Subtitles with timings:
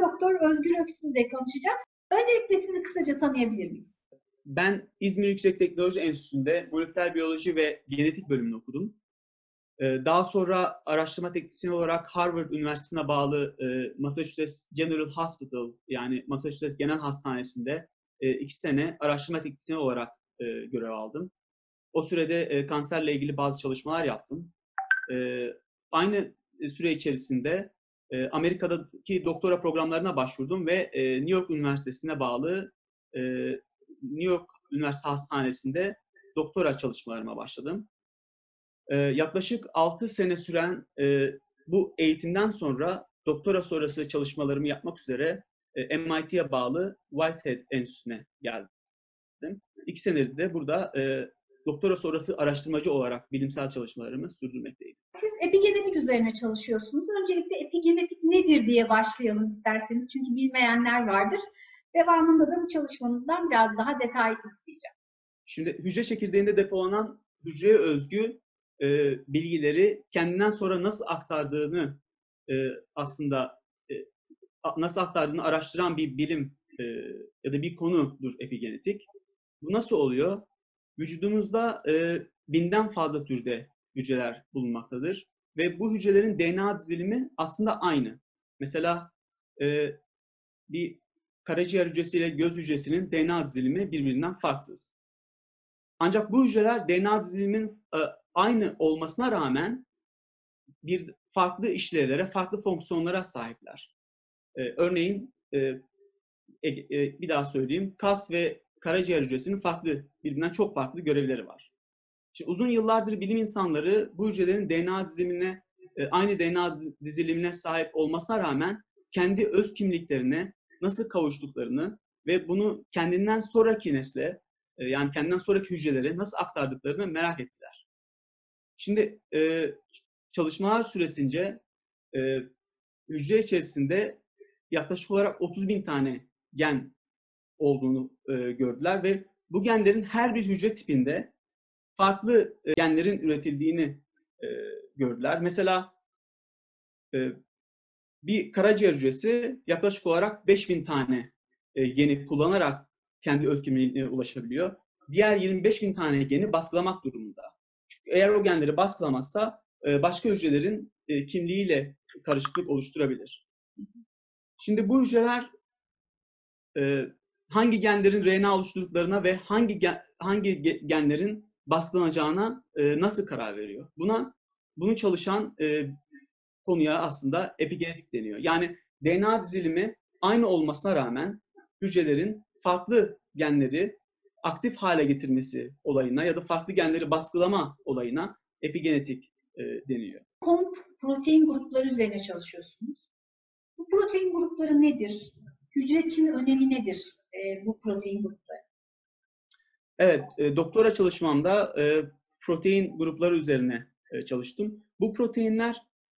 [0.00, 1.80] Doktor Özgür Öksüz ile konuşacağız.
[2.10, 4.08] Öncelikle sizi kısaca tanıyabilir miyiz?
[4.46, 8.94] Ben İzmir Yüksek Teknoloji Enstitüsü'nde moleküler biyoloji ve genetik bölümünü okudum.
[9.80, 16.76] Ee, daha sonra araştırma teknisyeni olarak Harvard Üniversitesi'ne bağlı e, Massachusetts General Hospital yani Massachusetts
[16.78, 17.88] Genel Hastanesi'nde
[18.20, 20.08] e, iki sene araştırma teknisyeni olarak
[20.40, 21.30] e, görev aldım.
[21.92, 24.52] O sürede kanserle ilgili bazı çalışmalar yaptım.
[25.90, 26.34] Aynı
[26.68, 27.72] süre içerisinde
[28.32, 32.72] Amerika'daki doktora programlarına başvurdum ve New York Üniversitesi'ne bağlı
[34.02, 35.96] New York Üniversitesi Hastanesi'nde
[36.36, 37.88] doktora çalışmalarıma başladım.
[38.88, 41.32] Ee, yaklaşık 6 sene süren e,
[41.66, 49.60] bu eğitimden sonra doktora sonrası çalışmalarımı yapmak üzere e, MIT'ye bağlı Whitehead Enstitüsü'ne geldim.
[49.86, 51.30] İki senedir de burada e,
[51.66, 54.96] doktora sonrası araştırmacı olarak bilimsel çalışmalarımı sürdürmekteyim.
[55.12, 57.08] Siz epigenetik üzerine çalışıyorsunuz.
[57.20, 60.12] Öncelikle epigenetik nedir diye başlayalım isterseniz.
[60.12, 61.40] Çünkü bilmeyenler vardır.
[61.94, 64.94] Devamında da bu çalışmanızdan biraz daha detay isteyeceğim.
[65.46, 68.40] Şimdi hücre çekirdeğinde depolanan hücreye özgü
[68.80, 68.86] e,
[69.28, 71.98] bilgileri kendinden sonra nasıl aktardığını
[72.50, 72.54] e,
[72.94, 73.60] aslında
[73.90, 73.94] e,
[74.76, 76.82] nasıl aktardığını araştıran bir bilim e,
[77.44, 79.06] ya da bir konudur epigenetik.
[79.62, 80.42] Bu nasıl oluyor?
[80.98, 88.20] Vücudumuzda e, binden fazla türde hücreler bulunmaktadır ve bu hücrelerin DNA dizilimi aslında aynı.
[88.60, 89.12] Mesela
[89.60, 89.92] e,
[90.68, 90.98] bir
[91.44, 94.94] karaciğer hücresi ile göz hücresinin DNA dizilimi birbirinden farksız.
[95.98, 97.98] Ancak bu hücreler DNA dizilimin e,
[98.34, 99.86] aynı olmasına rağmen
[100.82, 103.96] bir farklı işlevlere, farklı fonksiyonlara sahipler.
[104.56, 105.58] E, örneğin e,
[106.62, 111.70] e, e, bir daha söyleyeyim, kas ve karaciğer hücresinin farklı, birbirinden çok farklı görevleri var.
[112.32, 115.62] Şimdi uzun yıllardır bilim insanları bu hücrelerin DNA dizilimine,
[115.96, 118.82] e, aynı DNA dizilimine sahip olmasına rağmen
[119.12, 120.52] kendi öz kimliklerine
[120.82, 124.40] nasıl kavuştuklarını ve bunu kendinden sonraki nesle,
[124.78, 127.86] e, yani kendinden sonraki hücrelere nasıl aktardıklarını merak ettiler.
[128.76, 129.70] Şimdi e,
[130.32, 131.60] çalışmalar süresince
[133.08, 134.18] hücre içerisinde
[134.70, 136.94] yaklaşık olarak 30 bin tane gen
[137.58, 141.32] olduğunu e, gördüler ve bu genlerin her bir hücre tipinde
[141.96, 144.00] farklı e, genlerin üretildiğini
[144.42, 144.46] e,
[144.96, 145.40] gördüler.
[145.40, 145.92] Mesela
[147.14, 147.28] e,
[148.22, 151.32] bir karaciğer hücresi yaklaşık olarak 5000 tane
[151.74, 152.88] e, geni kullanarak
[153.22, 154.76] kendi öz kimliğine ulaşabiliyor.
[155.12, 157.42] Diğer 25 bin tane geni baskılamak durumunda.
[157.88, 163.48] Çünkü eğer o genleri baskılamazsa e, başka hücrelerin e, kimliğiyle karışıklık oluşturabilir.
[164.60, 165.50] Şimdi bu hücreler
[166.78, 167.04] e,
[167.48, 173.88] hangi genlerin RNA oluşturduklarına ve hangi hangi genlerin baskılanacağına e, nasıl karar veriyor?
[173.96, 174.34] Buna
[174.76, 175.86] bunu çalışan e,
[176.66, 178.38] konuya aslında epigenetik deniyor.
[178.38, 181.40] Yani DNA dizilimi aynı olmasına rağmen
[181.82, 183.98] hücrelerin farklı genleri
[184.42, 190.20] aktif hale getirmesi olayına ya da farklı genleri baskılama olayına epigenetik e, deniyor.
[190.40, 193.08] Komp protein grupları üzerine çalışıyorsunuz.
[193.78, 195.32] Bu protein grupları nedir?
[195.76, 198.58] Hücre için önemi nedir e, bu protein grupları?
[199.98, 202.02] Evet, e, doktora çalışmamda e,
[202.40, 204.84] protein grupları üzerine e, çalıştım.
[205.00, 205.76] Bu proteinler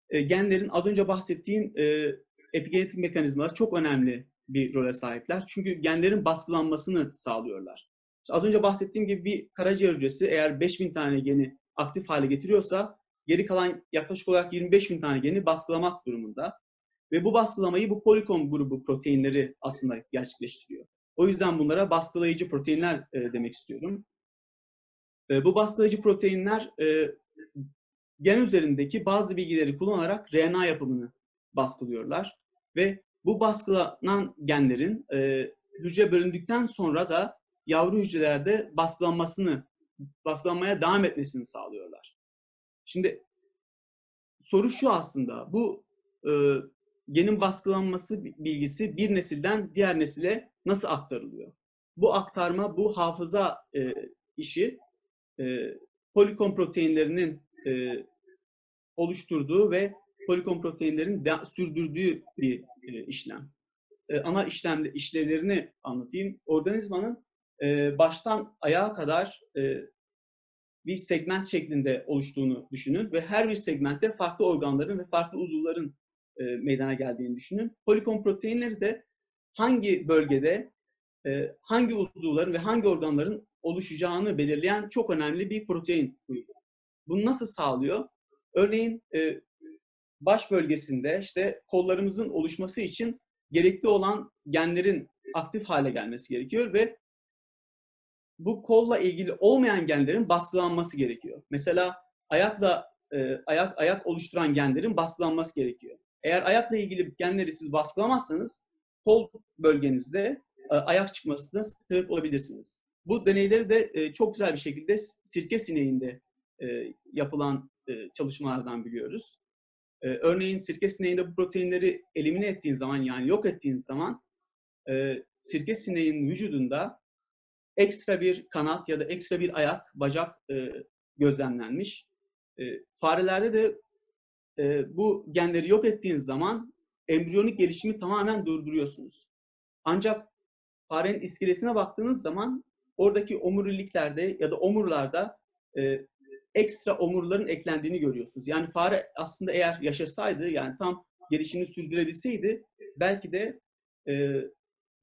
[0.10, 2.16] e, genlerin az önce bahsettiğim e,
[2.54, 5.44] epigenetik mekanizmalar çok önemli bir role sahipler.
[5.48, 7.90] Çünkü genlerin baskılanmasını sağlıyorlar.
[8.24, 13.00] İşte az önce bahsettiğim gibi bir karaciğer hücresi eğer 5000 tane geni aktif hale getiriyorsa
[13.28, 16.58] geri kalan yaklaşık olarak 25 bin tane geni baskılamak durumunda.
[17.12, 20.86] Ve bu baskılamayı bu polikom grubu proteinleri aslında gerçekleştiriyor.
[21.20, 24.06] O yüzden bunlara baskılayıcı proteinler e, demek istiyorum.
[25.30, 27.16] E, bu baskılayıcı proteinler e,
[28.22, 31.12] gen üzerindeki bazı bilgileri kullanarak RNA yapımını
[31.54, 32.38] baskılıyorlar.
[32.76, 35.50] Ve bu baskılanan genlerin e,
[35.80, 39.64] hücre bölündükten sonra da yavru hücrelerde baskılanmasını,
[40.26, 42.18] baskılanmaya devam etmesini sağlıyorlar.
[42.86, 43.24] Şimdi
[44.42, 45.84] soru şu aslında, bu
[46.28, 46.32] e,
[47.12, 51.52] genin baskılanması bilgisi bir nesilden diğer nesile nasıl aktarılıyor?
[51.98, 53.94] Bu aktarma, bu hafıza e,
[54.38, 54.80] işi
[55.40, 55.74] e,
[56.14, 58.04] polikom proteinlerinin e,
[58.98, 59.94] oluşturduğu ve
[60.28, 63.50] polikom proteinlerin de, sürdürdüğü bir e, işlem.
[64.10, 66.40] E, ana işlem işlevlerini anlatayım.
[66.46, 67.26] Organizmanın
[67.62, 69.78] e, baştan ayağa kadar e,
[70.86, 75.96] bir segment şeklinde oluştuğunu düşünün ve her bir segmentte farklı organların ve farklı uzuvların
[76.40, 77.72] e, meydana geldiğini düşünün.
[77.86, 79.06] Polikom proteinleri de
[79.54, 80.72] hangi bölgede
[81.28, 86.54] e, hangi uzuvların ve hangi organların oluşacağını belirleyen çok önemli bir protein grubu.
[87.08, 88.10] Bunu nasıl sağlıyor?
[88.54, 89.42] Örneğin e,
[90.22, 93.22] baş bölgesinde işte kollarımızın oluşması için
[93.52, 96.98] gerekli olan genlerin aktif hale gelmesi gerekiyor ve
[98.40, 101.42] bu kolla ilgili olmayan genlerin baskılanması gerekiyor.
[101.50, 101.96] Mesela
[102.30, 105.98] ayakla e, ayak ayak oluşturan genlerin baskılanması gerekiyor.
[106.24, 108.66] Eğer ayakla ilgili genleri siz baskılamazsanız
[109.06, 109.30] kol
[109.60, 112.82] bölgenizde e, ayak çıkmasına sebep olabilirsiniz.
[113.06, 116.22] Bu deneyleri de e, çok güzel bir şekilde sirke sineğinde
[116.62, 117.70] e, yapılan
[118.16, 119.40] çalışmalardan biliyoruz.
[120.02, 124.22] Örneğin sirke sineğinde bu proteinleri elimine ettiğin zaman yani yok ettiğin zaman
[125.44, 127.00] sirke sineğin vücudunda
[127.78, 130.36] ekstra bir kanat ya da ekstra bir ayak, bacak
[131.18, 132.08] gözlemlenmiş.
[133.00, 133.82] Farelerde de
[134.60, 136.74] e, bu genleri yok ettiğiniz zaman
[137.08, 139.28] embriyonik gelişimi tamamen durduruyorsunuz.
[139.84, 140.28] Ancak
[140.88, 142.64] farenin iskelesine baktığınız zaman
[142.98, 145.38] oradaki omuriliklerde ya da omurlarda
[145.78, 146.06] e,
[146.56, 148.48] ekstra omurların eklendiğini görüyorsunuz.
[148.48, 152.64] Yani fare aslında eğer yaşasaydı yani tam gelişimini sürdürebilseydi
[152.98, 153.60] belki de
[154.08, 154.44] e,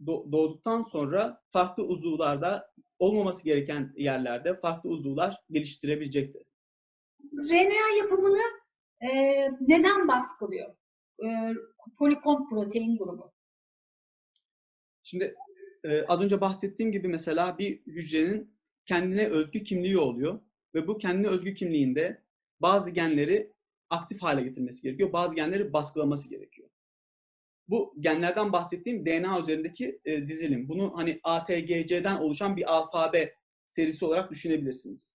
[0.07, 6.45] doğduktan sonra farklı uzuvlarda olmaması gereken yerlerde farklı uzuvlar geliştirebilecekti.
[7.35, 8.43] RNA yapımını
[9.01, 9.09] e,
[9.61, 10.77] neden baskılıyor?
[11.19, 11.27] E,
[11.99, 13.33] polikom protein grubu.
[15.03, 15.35] Şimdi
[15.85, 18.57] e, az önce bahsettiğim gibi mesela bir hücrenin
[18.87, 20.41] kendine özgü kimliği oluyor
[20.75, 22.23] ve bu kendine özgü kimliğinde
[22.61, 23.53] bazı genleri
[23.91, 26.69] aktif hale getirmesi gerekiyor, bazı genleri baskılaması gerekiyor
[27.69, 30.69] bu genlerden bahsettiğim DNA üzerindeki e, dizilim.
[30.69, 33.35] Bunu hani ATGC'den oluşan bir alfabe
[33.67, 35.15] serisi olarak düşünebilirsiniz.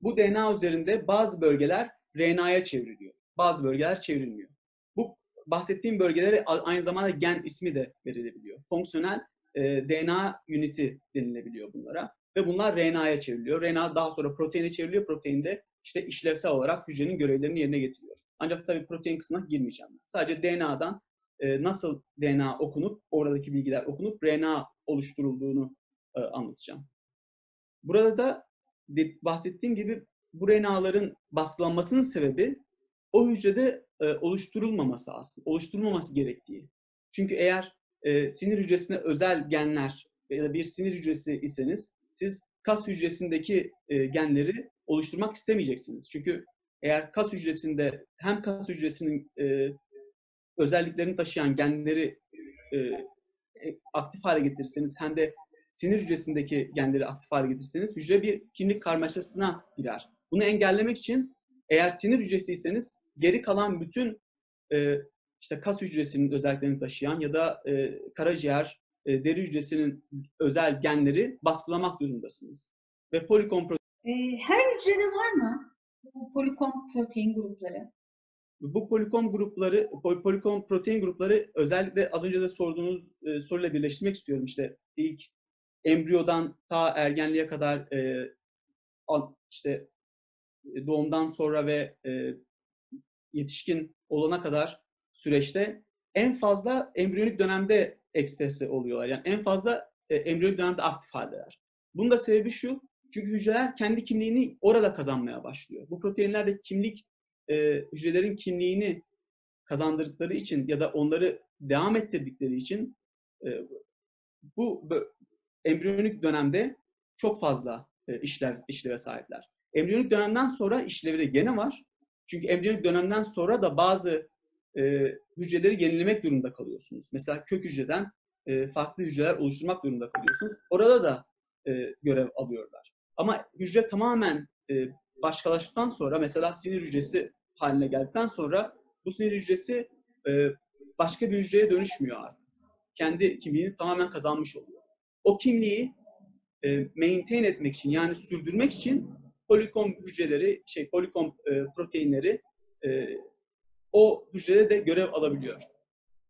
[0.00, 3.14] Bu DNA üzerinde bazı bölgeler RNA'ya çevriliyor.
[3.38, 4.48] Bazı bölgeler çevrilmiyor.
[4.96, 8.62] Bu bahsettiğim bölgelere aynı zamanda gen ismi de verilebiliyor.
[8.68, 9.20] Fonksiyonel
[9.54, 12.14] e, DNA üniti denilebiliyor bunlara.
[12.36, 13.62] Ve bunlar RNA'ya çevriliyor.
[13.62, 15.06] RNA daha sonra proteine çevriliyor.
[15.06, 18.16] Proteinde işte işlevsel olarak hücrenin görevlerini yerine getiriyor.
[18.38, 20.00] Ancak tabii protein kısmına girmeyeceğim.
[20.06, 21.00] Sadece DNA'dan
[21.40, 25.76] e, nasıl DNA okunup, oradaki bilgiler okunup RNA oluşturulduğunu
[26.14, 26.86] e, anlatacağım.
[27.84, 28.46] Burada da
[29.22, 32.58] bahsettiğim gibi bu RNA'ların baskılanmasının sebebi
[33.12, 36.68] o hücrede e, oluşturulmaması aslında, oluşturulmaması gerektiği.
[37.12, 37.72] Çünkü eğer
[38.30, 45.36] sinir hücresine özel genler ya da bir sinir hücresi iseniz siz kas hücresindeki genleri oluşturmak
[45.36, 46.10] istemeyeceksiniz.
[46.10, 46.44] Çünkü
[46.82, 49.30] eğer kas hücresinde hem kas hücresinin
[50.56, 52.18] özelliklerini taşıyan genleri
[52.72, 55.34] e, e, aktif hale getirirseniz hem de
[55.74, 60.08] sinir hücresindeki genleri aktif hale getirirseniz hücre bir kimlik karmaşasına girer.
[60.32, 61.36] Bunu engellemek için
[61.68, 64.20] eğer sinir hücresiyseniz geri kalan bütün
[64.72, 64.96] e,
[65.40, 70.04] işte kas hücresinin özelliklerini taşıyan ya da e, karaciğer, e, deri hücresinin
[70.40, 72.72] özel genleri baskılamak durumundasınız.
[73.12, 73.64] Ve polikom
[74.04, 74.12] e,
[74.48, 75.72] her hücrede var mı
[76.14, 77.92] bu polikom protein grupları?
[78.60, 79.90] Bu polikom grupları,
[80.22, 84.44] polikom protein grupları özellikle az önce de sorduğunuz e, soruyla birleştirmek istiyorum.
[84.44, 85.20] İşte ilk
[85.84, 88.30] embriyodan ta ergenliğe kadar e,
[89.50, 89.88] işte
[90.74, 92.34] e, doğumdan sonra ve e,
[93.32, 94.80] yetişkin olana kadar
[95.12, 95.82] süreçte
[96.14, 99.06] en fazla embriyonik dönemde ekspresi oluyorlar.
[99.06, 101.60] Yani en fazla e, embriyonik dönemde aktif haldeler.
[101.94, 102.80] Bunun da sebebi şu,
[103.14, 105.86] çünkü hücreler kendi kimliğini orada kazanmaya başlıyor.
[105.90, 107.06] Bu proteinlerde kimlik
[107.48, 109.02] e, hücrelerin kimliğini
[109.64, 112.96] kazandırdıkları için ya da onları devam ettirdikleri için
[113.46, 113.60] e,
[114.56, 114.88] bu
[115.64, 116.76] embriyonik dönemde
[117.16, 119.48] çok fazla e, işlev, işleve sahipler.
[119.74, 121.82] Embriyonik dönemden sonra işlevleri gene var.
[122.26, 124.28] Çünkü embriyonik dönemden sonra da bazı
[124.76, 127.08] e, hücreleri yenilemek durumunda kalıyorsunuz.
[127.12, 128.12] Mesela kök hücreden
[128.46, 130.52] e, farklı hücreler oluşturmak durumunda kalıyorsunuz.
[130.70, 131.24] Orada da
[131.66, 132.92] e, görev alıyorlar.
[133.16, 134.88] Ama hücre tamamen e,
[135.22, 138.72] başkalaştıktan sonra mesela sinir hücresi haline geldikten sonra
[139.04, 139.88] bu sinir hücresi
[140.28, 140.48] e,
[140.98, 142.42] başka bir hücreye dönüşmüyor artık.
[142.94, 144.82] Kendi kimliğini tamamen kazanmış oluyor.
[145.24, 145.94] O kimliği
[146.64, 149.10] e, maintain etmek için yani sürdürmek için
[149.52, 152.42] polikom hücreleri, şey polikom e, proteinleri
[152.84, 153.08] e,
[153.92, 155.62] o hücrede de görev alabiliyor.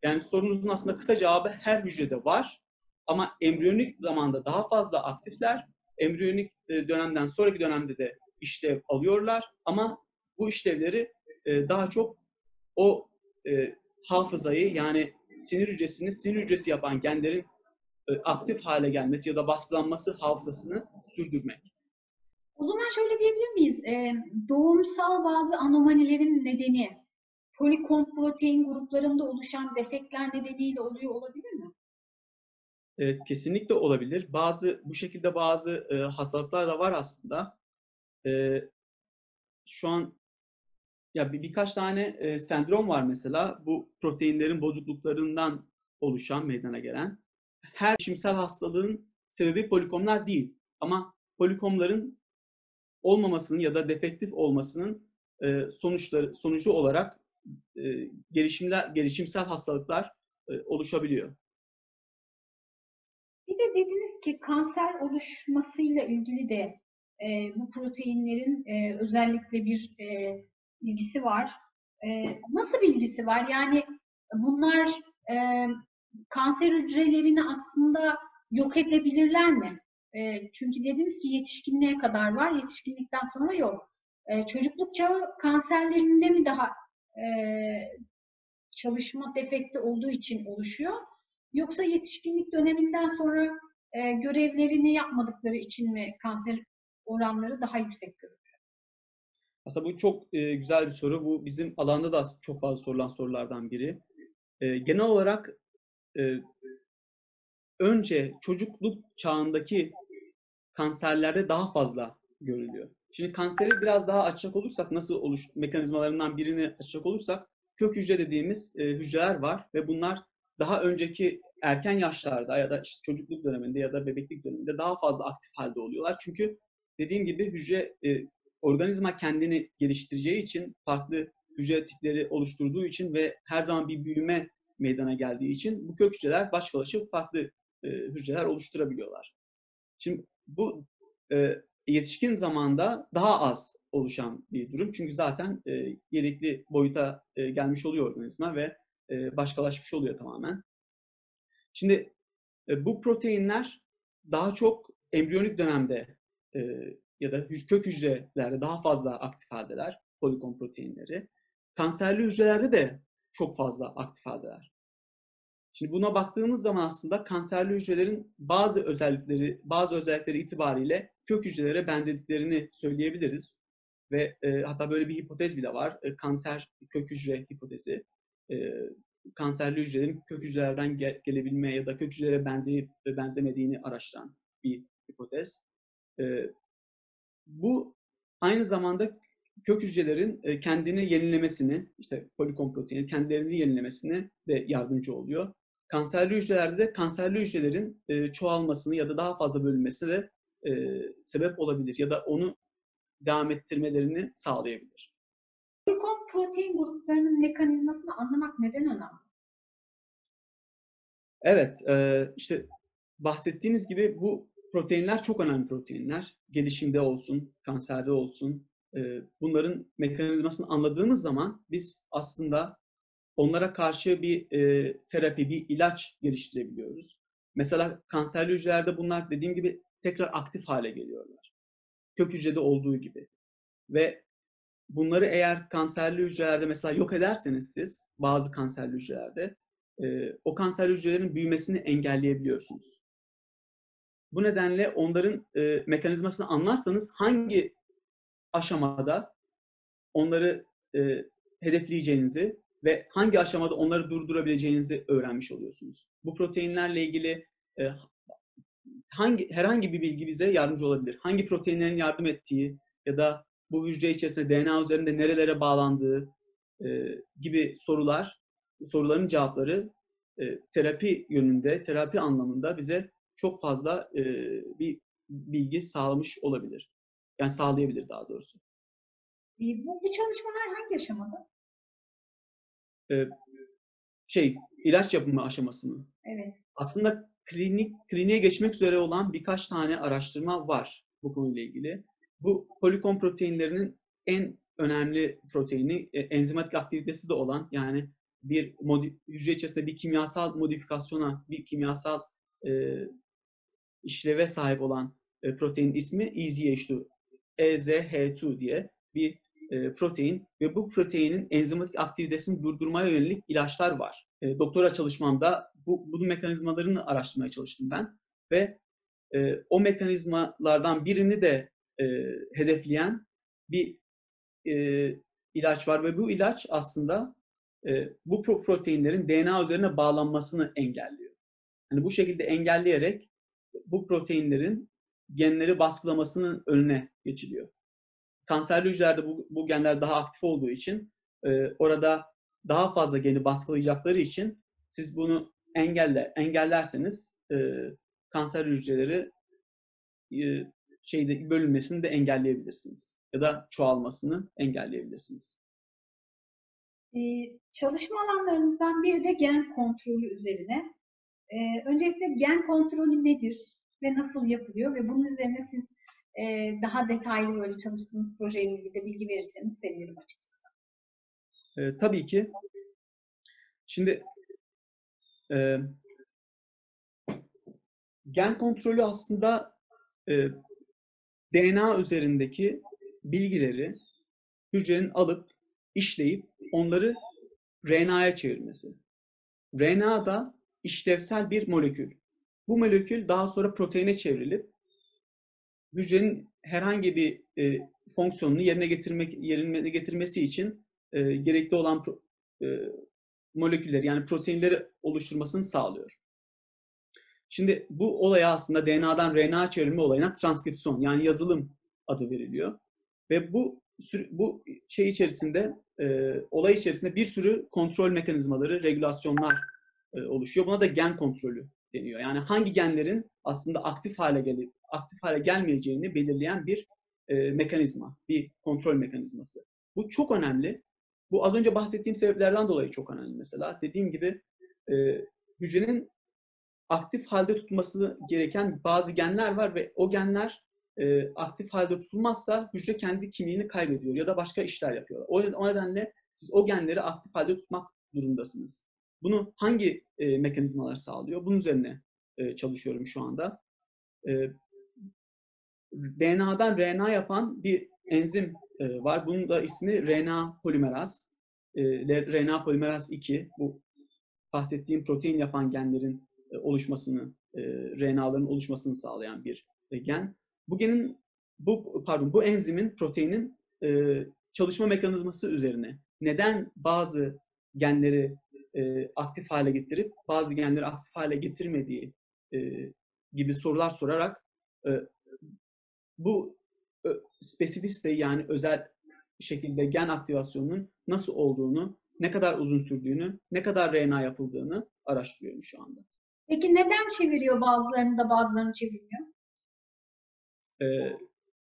[0.02, 2.60] Yani sorunuzun aslında kısa cevabı her hücrede var
[3.06, 5.66] ama embriyonik zamanda daha fazla aktifler.
[5.98, 9.98] Embriyonik e, dönemden sonraki dönemde de işlev alıyorlar ama
[10.38, 11.12] bu işlevleri
[11.46, 12.16] e, daha çok
[12.76, 13.08] o
[13.48, 13.74] e,
[14.08, 15.12] hafızayı yani
[15.42, 17.46] sinir hücresini sinir hücresi yapan genlerin
[18.08, 21.71] e, aktif hale gelmesi ya da baskılanması hafızasını sürdürmek.
[22.56, 23.84] O zaman şöyle diyebilir miyiz?
[23.84, 24.14] E,
[24.48, 27.02] doğumsal bazı anomalilerin nedeni
[27.54, 31.72] polikomprotein gruplarında oluşan defektler nedeniyle oluyor olabilir mi?
[32.98, 34.32] Evet, kesinlikle olabilir.
[34.32, 37.58] Bazı bu şekilde bazı e, hastalıklar da var aslında.
[38.26, 38.62] E,
[39.66, 40.14] şu an
[41.14, 43.62] ya bir, birkaç tane e, sendrom var mesela.
[43.66, 45.66] Bu proteinlerin bozukluklarından
[46.00, 47.18] oluşan, meydana gelen
[47.62, 50.54] her gelişimsel hastalığın sebebi polikomlar değil.
[50.80, 52.18] Ama polikomların
[53.02, 55.06] olmamasının ya da defektif olmasının
[55.42, 57.20] e, sonuçları sonucu olarak
[57.76, 57.82] e,
[58.32, 60.12] gelişimler gelişimsel hastalıklar
[60.48, 61.34] e, oluşabiliyor.
[63.48, 66.80] Bir de dediniz ki kanser oluşmasıyla ilgili de
[67.22, 70.36] e, bu proteinlerin e, özellikle bir e,
[70.80, 71.50] ilgisi var.
[72.04, 72.08] E,
[72.50, 73.48] nasıl bir ilgisi var?
[73.50, 73.84] Yani
[74.34, 74.90] bunlar
[75.32, 75.66] e,
[76.28, 78.18] kanser hücrelerini aslında
[78.50, 79.78] yok edebilirler mi?
[80.14, 83.90] E, çünkü dediniz ki yetişkinliğe kadar var, yetişkinlikten sonra yok.
[84.26, 86.70] E, çocukluk çağı kanserlerinde mi daha
[87.18, 87.24] e,
[88.76, 90.92] çalışma defekti olduğu için oluşuyor?
[91.52, 93.50] Yoksa yetişkinlik döneminden sonra
[93.92, 96.58] e, görevlerini yapmadıkları için mi kanser
[97.06, 98.42] oranları daha yüksek görülüyor?
[99.66, 101.24] Aslında bu çok e, güzel bir soru.
[101.24, 103.98] Bu bizim alanda da çok fazla sorulan sorulardan biri.
[104.60, 105.50] E, genel olarak
[106.18, 106.22] e,
[107.80, 109.92] önce çocukluk çağındaki
[110.74, 112.88] kanserlerde daha fazla görülüyor.
[113.12, 118.76] Şimdi kanseri biraz daha açacak olursak, nasıl oluş mekanizmalarından birini açacak olursak, kök hücre dediğimiz
[118.76, 120.18] e, hücreler var ve bunlar
[120.58, 125.24] daha önceki erken yaşlarda ya da işte çocukluk döneminde ya da bebeklik döneminde daha fazla
[125.24, 126.16] aktif halde oluyorlar.
[126.20, 126.58] Çünkü
[126.98, 128.26] dediğim gibi hücre e,
[128.62, 135.14] organizma kendini geliştireceği için farklı hücre tipleri oluşturduğu için ve her zaman bir büyüme meydana
[135.14, 137.50] geldiği için bu kök hücreler başkalaşıp farklı
[137.82, 139.34] e, hücreler oluşturabiliyorlar.
[139.98, 140.84] Şimdi bu
[141.32, 144.92] e, yetişkin zamanda daha az oluşan bir durum.
[144.92, 148.76] Çünkü zaten e, gerekli boyuta e, gelmiş oluyor organizma ve
[149.10, 150.62] e, başkalaşmış oluyor tamamen.
[151.72, 152.14] Şimdi
[152.68, 153.82] e, bu proteinler
[154.30, 156.16] daha çok embriyonik dönemde
[156.54, 156.60] e,
[157.20, 161.28] ya da kök hücrelerde daha fazla aktif haldeler, polikom proteinleri.
[161.74, 163.00] Kanserli hücrelerde de
[163.32, 164.72] çok fazla aktif haldeler.
[165.72, 172.70] Şimdi buna baktığımız zaman aslında kanserli hücrelerin bazı özellikleri, bazı özellikleri itibariyle kök hücrelere benzediklerini
[172.72, 173.62] söyleyebiliriz.
[174.12, 175.98] Ve e, hatta böyle bir hipotez bile var.
[176.02, 178.04] E, kanser kök hücre hipotezi.
[178.50, 178.72] E,
[179.34, 184.82] kanserli hücrelerin kök hücrelerden gel- gelebilme ya da kök hücrelere benzeyip ve benzemediğini araştıran bir
[185.10, 185.62] hipotez.
[186.20, 186.50] E,
[187.46, 187.96] bu
[188.40, 189.18] aynı zamanda
[189.64, 195.54] kök hücrelerin e, kendini yenilemesini, işte polikom proteini kendilerini yenilemesine de yardımcı oluyor.
[195.92, 200.30] Kanserli hücrelerde de kanserli hücrelerin e, çoğalmasını ya da daha fazla bölünmesine de
[200.70, 202.56] e, sebep olabilir ya da onu
[203.20, 205.12] devam ettirmelerini sağlayabilir.
[205.86, 209.22] Polikom protein gruplarının mekanizmasını anlamak neden önemli?
[211.42, 212.66] Evet, e, işte
[213.18, 216.36] bahsettiğiniz gibi bu proteinler çok önemli proteinler.
[216.50, 218.66] Gelişimde olsun, kanserde olsun.
[218.96, 222.81] E, bunların mekanizmasını anladığımız zaman biz aslında
[223.36, 227.16] onlara karşı bir e, terapi, bir ilaç geliştirebiliyoruz.
[227.54, 231.52] Mesela kanserli hücrelerde bunlar dediğim gibi tekrar aktif hale geliyorlar.
[232.16, 233.28] Kök hücrede olduğu gibi.
[233.90, 234.22] Ve
[234.88, 239.56] bunları eğer kanserli hücrelerde mesela yok ederseniz siz bazı kanserli hücrelerde
[240.02, 243.02] e, o kanserli hücrelerin büyümesini engelleyebiliyorsunuz.
[244.32, 247.74] Bu nedenle onların e, mekanizmasını anlarsanız hangi
[248.52, 249.34] aşamada
[250.14, 251.24] onları e,
[251.60, 256.06] hedefleyeceğinizi ve hangi aşamada onları durdurabileceğinizi öğrenmiş oluyorsunuz.
[256.24, 257.46] Bu proteinlerle ilgili
[257.80, 257.90] e,
[259.08, 261.18] hangi herhangi bir bilgi bize yardımcı olabilir.
[261.20, 266.28] Hangi proteinlerin yardım ettiği ya da bu hücre içerisinde DNA üzerinde nerelere bağlandığı
[266.84, 268.40] e, gibi sorular,
[268.86, 269.90] soruların cevapları
[270.38, 274.22] e, terapi yönünde, terapi anlamında bize çok fazla e,
[274.78, 276.90] bir bilgi sağlamış olabilir.
[277.38, 278.58] Yani sağlayabilir daha doğrusu.
[279.60, 281.51] E, bu, bu çalışmalar hangi aşamada?
[283.12, 283.28] E,
[284.26, 286.06] şey, ilaç yapımı aşaması mı?
[286.24, 286.54] Evet.
[286.74, 292.04] Aslında klinik kliniğe geçmek üzere olan birkaç tane araştırma var bu konuyla ilgili.
[292.40, 298.08] Bu polikom proteinlerinin en önemli proteini e, enzimatik aktivitesi de olan yani
[298.42, 298.74] bir
[299.28, 302.20] hücre içerisinde bir kimyasal modifikasyona, bir kimyasal
[302.66, 302.98] e,
[304.04, 307.04] işleve sahip olan e, protein ismi EZH2,
[307.58, 309.38] EZH2 diye bir
[309.70, 314.26] e, protein ve bu proteinin enzimatik aktivitesini durdurmaya yönelik ilaçlar var.
[314.42, 318.18] E, doktora çalışmamda bu, bu mekanizmalarını araştırmaya çalıştım ben
[318.50, 318.78] ve
[319.34, 322.04] e, o mekanizmalardan birini de e,
[322.54, 323.26] hedefleyen
[323.68, 323.96] bir
[324.66, 324.74] e,
[325.54, 327.34] ilaç var ve bu ilaç aslında
[327.86, 331.32] e, bu proteinlerin DNA üzerine bağlanmasını engelliyor.
[331.92, 333.30] Yani bu şekilde engelleyerek
[333.86, 334.90] bu proteinlerin
[335.34, 337.68] genleri baskılamasının önüne geçiliyor.
[338.46, 341.12] Kanserli hücrelerde bu, bu genler daha aktif olduğu için
[341.44, 342.26] e, orada
[342.68, 347.56] daha fazla geni baskılayacakları için siz bunu engelle engellerseniz e,
[348.30, 349.32] kanser hücreleri
[350.32, 350.66] e,
[351.02, 355.56] şeyde bölünmesini de engelleyebilirsiniz ya da çoğalmasını engelleyebilirsiniz.
[357.16, 360.94] Ee, çalışma alanlarımızdan biri de gen kontrolü üzerine.
[361.50, 363.56] Ee, öncelikle gen kontrolü nedir
[364.02, 365.91] ve nasıl yapılıyor ve bunun üzerine siz
[366.82, 370.68] daha detaylı böyle çalıştığınız projeyle ilgili de bilgi verirseniz sevinirim açıkçası.
[371.76, 372.50] E, tabii ki.
[373.86, 374.24] Şimdi
[375.52, 375.78] e,
[378.30, 379.78] gen kontrolü aslında
[380.28, 380.48] e,
[381.54, 382.82] DNA üzerindeki
[383.24, 383.98] bilgileri
[384.72, 385.50] hücrenin alıp
[385.94, 387.14] işleyip onları
[387.86, 388.94] RNA'ya çevirmesi.
[389.74, 392.14] RNA da işlevsel bir molekül.
[392.68, 394.71] Bu molekül daha sonra proteine çevrilip
[395.92, 402.20] hücrenin herhangi bir e, fonksiyonunu yerine getirmek yerine getirmesi için e, gerekli olan pro,
[402.62, 402.78] e,
[403.54, 406.18] molekülleri yani proteinleri oluşturmasını sağlıyor.
[407.48, 411.72] Şimdi bu olaya aslında DNA'dan RNA çevirme olayına transkripsiyon yani yazılım
[412.06, 412.78] adı veriliyor.
[413.30, 413.82] Ve bu
[414.30, 419.54] bu şey içerisinde e, olay içerisinde bir sürü kontrol mekanizmaları, regülasyonlar
[420.14, 420.66] e, oluşuyor.
[420.66, 422.20] Buna da gen kontrolü deniyor.
[422.20, 426.86] Yani hangi genlerin aslında aktif hale gelip aktif hale gelmeyeceğini belirleyen bir
[427.28, 429.64] e, mekanizma, bir kontrol mekanizması.
[429.96, 430.82] Bu çok önemli.
[431.30, 433.78] Bu az önce bahsettiğim sebeplerden dolayı çok önemli mesela.
[433.82, 434.42] Dediğim gibi
[434.92, 435.24] e,
[435.60, 436.10] hücrenin
[436.88, 440.62] aktif halde tutması gereken bazı genler var ve o genler
[440.98, 445.24] e, aktif halde tutulmazsa hücre kendi kimliğini kaybediyor ya da başka işler yapıyor.
[445.28, 448.84] O, o nedenle siz o genleri aktif halde tutmak durumdasınız.
[449.22, 451.44] Bunu hangi e, mekanizmalar sağlıyor?
[451.44, 452.00] Bunun üzerine
[452.38, 453.60] e, çalışıyorum şu anda.
[454.28, 454.50] E,
[455.92, 459.26] DNA'dan RNA yapan bir enzim e, var.
[459.26, 461.26] Bunun da ismi RNA polimeraz.
[461.74, 461.82] E,
[462.26, 463.50] RNA polimeraz 2.
[463.58, 463.80] Bu
[464.52, 467.62] bahsettiğim protein yapan genlerin e, oluşmasını, e,
[468.00, 470.34] RNA'ların oluşmasını sağlayan bir e, gen.
[470.68, 471.18] Bu genin,
[471.58, 474.18] bu pardon, bu enzimin, proteinin e,
[474.52, 477.38] çalışma mekanizması üzerine neden bazı
[477.76, 478.36] genleri
[478.76, 482.12] e, aktif hale getirip bazı genleri aktif hale getirmediği
[482.54, 482.90] e,
[483.32, 484.44] gibi sorular sorarak
[484.86, 484.90] e,
[486.24, 486.58] bu
[487.40, 488.88] spesifiste yani özel
[489.40, 495.82] şekilde gen aktivasyonunun nasıl olduğunu, ne kadar uzun sürdüğünü, ne kadar RNA yapıldığını araştırıyorum şu
[495.82, 496.00] anda.
[496.48, 499.26] Peki neden çeviriyor bazılarını da bazılarını çevirmiyor?
[500.82, 501.18] Ee,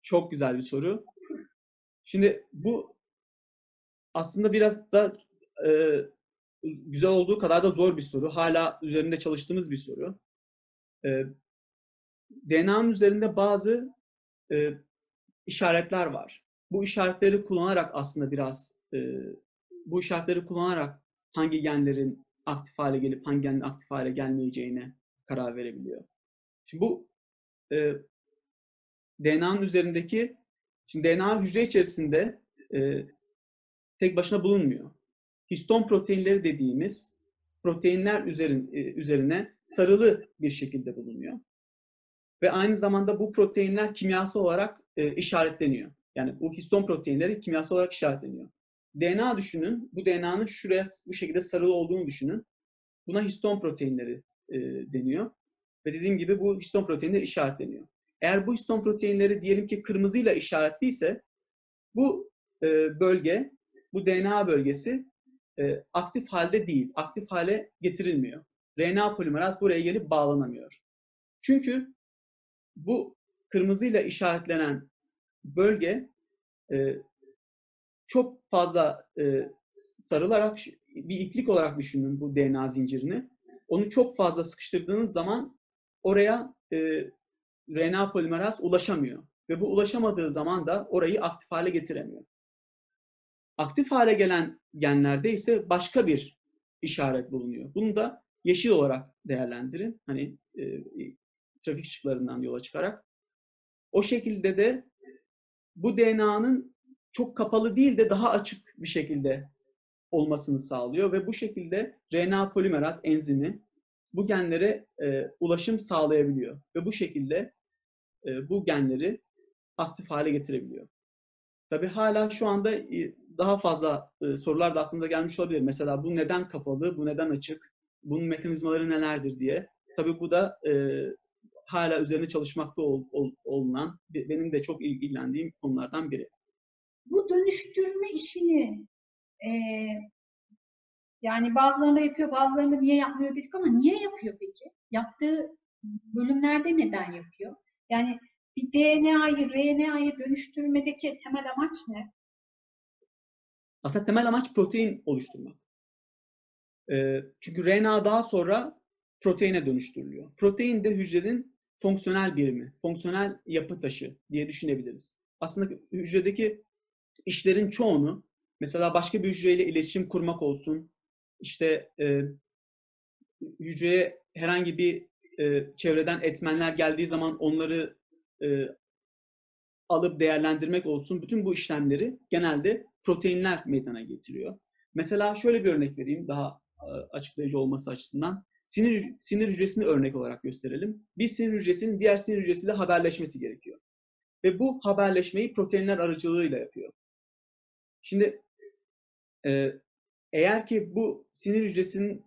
[0.01, 1.05] çok güzel bir soru.
[2.05, 2.95] Şimdi bu
[4.13, 5.17] aslında biraz da
[5.65, 5.71] e,
[6.63, 8.29] güzel olduğu kadar da zor bir soru.
[8.29, 10.19] Hala üzerinde çalıştığımız bir soru.
[11.05, 11.23] E,
[12.49, 13.93] DNA'nın üzerinde bazı
[14.51, 14.73] e,
[15.45, 16.43] işaretler var.
[16.71, 19.19] Bu işaretleri kullanarak aslında biraz e,
[19.85, 20.99] bu işaretleri kullanarak
[21.33, 24.93] hangi genlerin aktif hale gelip hangi genlerin aktif hale gelmeyeceğine
[25.25, 26.03] karar verebiliyor.
[26.65, 27.07] Şimdi bu
[27.71, 27.93] e,
[29.23, 30.37] DNA'nın üzerindeki
[30.87, 32.39] şimdi DNA hücre içerisinde
[32.73, 33.05] e,
[33.99, 34.91] tek başına bulunmuyor.
[35.51, 37.11] Histon proteinleri dediğimiz
[37.63, 41.39] proteinler e, üzerine sarılı bir şekilde bulunuyor.
[42.43, 45.91] Ve aynı zamanda bu proteinler kimyasal olarak e, işaretleniyor.
[46.15, 48.49] Yani bu histon proteinleri kimyasal olarak işaretleniyor.
[48.95, 49.89] DNA düşünün.
[49.93, 52.45] Bu DNA'nın şuraya bu şekilde sarılı olduğunu düşünün.
[53.07, 54.59] Buna histon proteinleri e,
[54.93, 55.31] deniyor.
[55.85, 57.87] Ve dediğim gibi bu histon proteinleri işaretleniyor.
[58.21, 61.21] Eğer bu histon proteinleri diyelim ki kırmızıyla işaretliyse
[61.95, 62.31] bu
[62.63, 63.51] e, bölge,
[63.93, 65.05] bu DNA bölgesi
[65.59, 68.43] e, aktif halde değil, aktif hale getirilmiyor.
[68.79, 70.79] RNA polimeraz buraya gelip bağlanamıyor.
[71.41, 71.92] Çünkü
[72.75, 73.15] bu
[73.49, 74.89] kırmızıyla işaretlenen
[75.45, 76.09] bölge
[76.71, 76.97] e,
[78.07, 80.57] çok fazla e, sarılarak
[80.87, 83.29] bir iplik olarak düşünün bu DNA zincirini.
[83.67, 85.57] Onu çok fazla sıkıştırdığınız zaman
[86.03, 86.77] oraya e,
[87.69, 89.23] RNA polimeraz ulaşamıyor.
[89.49, 92.23] Ve bu ulaşamadığı zaman da orayı aktif hale getiremiyor.
[93.57, 96.37] Aktif hale gelen genlerde ise başka bir
[96.81, 97.73] işaret bulunuyor.
[97.75, 100.01] Bunu da yeşil olarak değerlendirin.
[100.05, 100.63] Hani e,
[101.63, 103.05] trafik ışıklarından yola çıkarak.
[103.91, 104.85] O şekilde de
[105.75, 106.75] bu DNA'nın
[107.11, 109.49] çok kapalı değil de daha açık bir şekilde
[110.11, 113.61] olmasını sağlıyor ve bu şekilde RNA polimeraz enzimi
[114.13, 117.53] bu genlere e, ulaşım sağlayabiliyor ve bu şekilde
[118.25, 119.21] e, bu genleri
[119.77, 120.87] aktif hale getirebiliyor.
[121.69, 125.61] Tabi hala şu anda e, daha fazla e, sorular da aklınıza gelmiş olabilir.
[125.61, 127.73] Mesela bu neden kapalı, bu neden açık,
[128.03, 129.67] bunun mekanizmaları nelerdir diye.
[129.95, 130.71] Tabi bu da e,
[131.73, 136.29] hala üzerine çalışmakta ol, ol, olunan, benim de çok ilgilendiğim konulardan biri.
[137.05, 138.87] Bu dönüştürme işini
[139.45, 139.51] e,
[141.21, 144.71] Yani bazılarında yapıyor, bazılarında niye yapmıyor dedik ama niye yapıyor peki?
[144.91, 147.55] Yaptığı bölümlerde neden yapıyor?
[147.89, 148.19] Yani
[148.57, 152.13] bir DNA'yı RNA'ya dönüştürmedeki temel amaç ne?
[153.83, 155.55] Aslında temel amaç protein oluşturmak.
[156.91, 158.81] Ee, çünkü RNA daha sonra
[159.21, 160.31] proteine dönüştürülüyor.
[160.37, 165.15] Protein de hücrenin fonksiyonel birimi, fonksiyonel yapı taşı diye düşünebiliriz.
[165.39, 166.63] Aslında hücredeki
[167.25, 168.23] işlerin çoğunu,
[168.59, 170.91] mesela başka bir hücreyle iletişim kurmak olsun,
[171.39, 172.21] işte e,
[173.59, 175.07] hücreye herhangi bir
[175.39, 177.97] e, çevreden etmenler geldiği zaman onları
[178.43, 178.67] e,
[179.89, 184.59] alıp değerlendirmek olsun, bütün bu işlemleri genelde proteinler meydana getiriyor.
[184.93, 188.45] Mesela şöyle bir örnek vereyim daha e, açıklayıcı olması açısından.
[188.73, 191.05] Sinir, sinir hücresini örnek olarak gösterelim.
[191.17, 193.79] Bir sinir hücresinin diğer sinir hücresiyle haberleşmesi gerekiyor.
[194.43, 196.91] Ve bu haberleşmeyi proteinler aracılığıyla yapıyor.
[198.01, 198.41] Şimdi
[199.45, 199.71] e,
[200.31, 202.25] eğer ki bu sinir hücresinin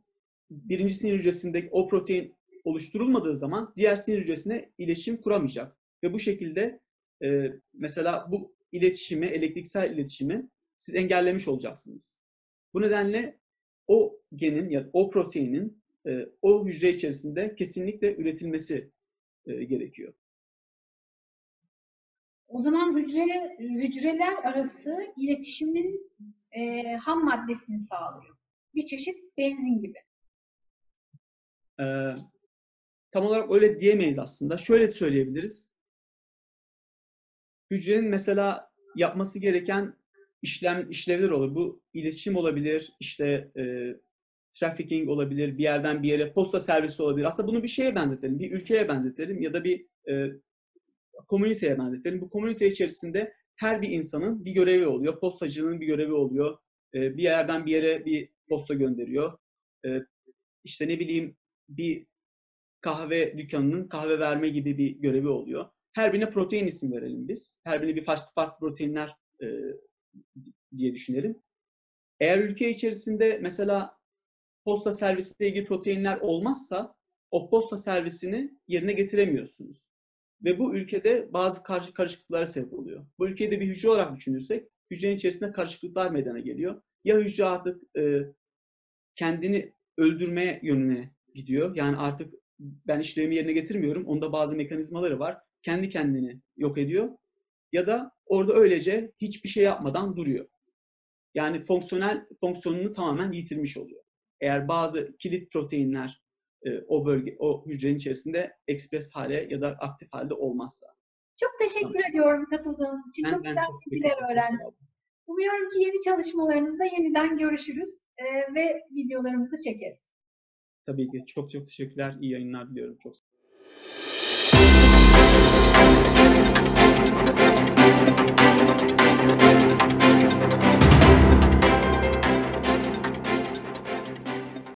[0.50, 5.76] birinci sinir hücresindeki o protein oluşturulmadığı zaman diğer sinir hücresine iletişim kuramayacak.
[6.02, 6.80] Ve bu şekilde
[7.22, 12.18] e, mesela bu iletişimi, elektriksel iletişimi siz engellemiş olacaksınız.
[12.74, 13.38] Bu nedenle
[13.86, 18.90] o genin ya o proteinin e, o hücre içerisinde kesinlikle üretilmesi
[19.46, 20.14] e, gerekiyor.
[22.48, 26.12] O zaman hücreler, hücreler arası iletişimin
[26.50, 28.36] e, ham maddesini sağlıyor.
[28.74, 29.98] Bir çeşit benzin gibi.
[31.80, 31.84] E,
[33.10, 34.56] tam olarak öyle diyemeyiz aslında.
[34.56, 35.70] Şöyle söyleyebiliriz.
[37.70, 39.94] Hücrenin mesela yapması gereken
[40.42, 41.54] işlem işlevler olur.
[41.54, 43.94] Bu iletişim olabilir, işte e,
[44.60, 47.24] trafficking olabilir, bir yerden bir yere posta servisi olabilir.
[47.24, 50.32] Aslında bunu bir şeye benzetelim, bir ülkeye benzetelim ya da bir e,
[51.28, 52.20] komüniteye benzetelim.
[52.20, 55.20] Bu komünite içerisinde her bir insanın bir görevi oluyor.
[55.20, 56.58] Postacının bir görevi oluyor.
[56.94, 59.38] E, bir yerden bir yere bir posta gönderiyor.
[59.86, 60.02] E,
[60.64, 61.36] işte ne bileyim
[61.68, 62.06] bir
[62.80, 65.66] kahve dükkanının kahve verme gibi bir görevi oluyor.
[65.92, 67.60] Her birine protein isim verelim biz.
[67.64, 69.46] Her birine bir farklı farklı proteinler e,
[70.76, 71.42] diye düşünelim.
[72.20, 73.95] Eğer ülke içerisinde mesela
[74.66, 76.94] posta servisiyle ilgili proteinler olmazsa
[77.30, 79.88] o posta servisini yerine getiremiyorsunuz.
[80.44, 81.62] Ve bu ülkede bazı
[81.94, 83.06] karışıklıklara sebep oluyor.
[83.18, 86.82] Bu ülkede bir hücre olarak düşünürsek hücrenin içerisinde karışıklıklar meydana geliyor.
[87.04, 88.20] Ya hücre artık e,
[89.16, 91.76] kendini öldürmeye yönüne gidiyor.
[91.76, 94.06] Yani artık ben işlevimi yerine getirmiyorum.
[94.06, 95.38] Onda bazı mekanizmaları var.
[95.62, 97.08] Kendi kendini yok ediyor.
[97.72, 100.46] Ya da orada öylece hiçbir şey yapmadan duruyor.
[101.34, 104.05] Yani fonksiyonel fonksiyonunu tamamen yitirmiş oluyor.
[104.40, 106.22] Eğer bazı kilit proteinler
[106.62, 110.86] e, o bölge, o hücrenin içerisinde ekspres hale ya da aktif halde olmazsa.
[111.40, 112.10] Çok teşekkür tamam.
[112.10, 113.24] ediyorum katıldığınız için.
[113.24, 114.66] Ben, çok ben güzel bilgiler öğrendim.
[115.26, 120.10] Umuyorum ki yeni çalışmalarınızda yeniden görüşürüz e, ve videolarımızı çekeriz.
[120.86, 121.24] Tabii ki.
[121.26, 122.16] Çok çok teşekkürler.
[122.20, 122.98] İyi yayınlar diliyorum.
[123.02, 123.14] Çok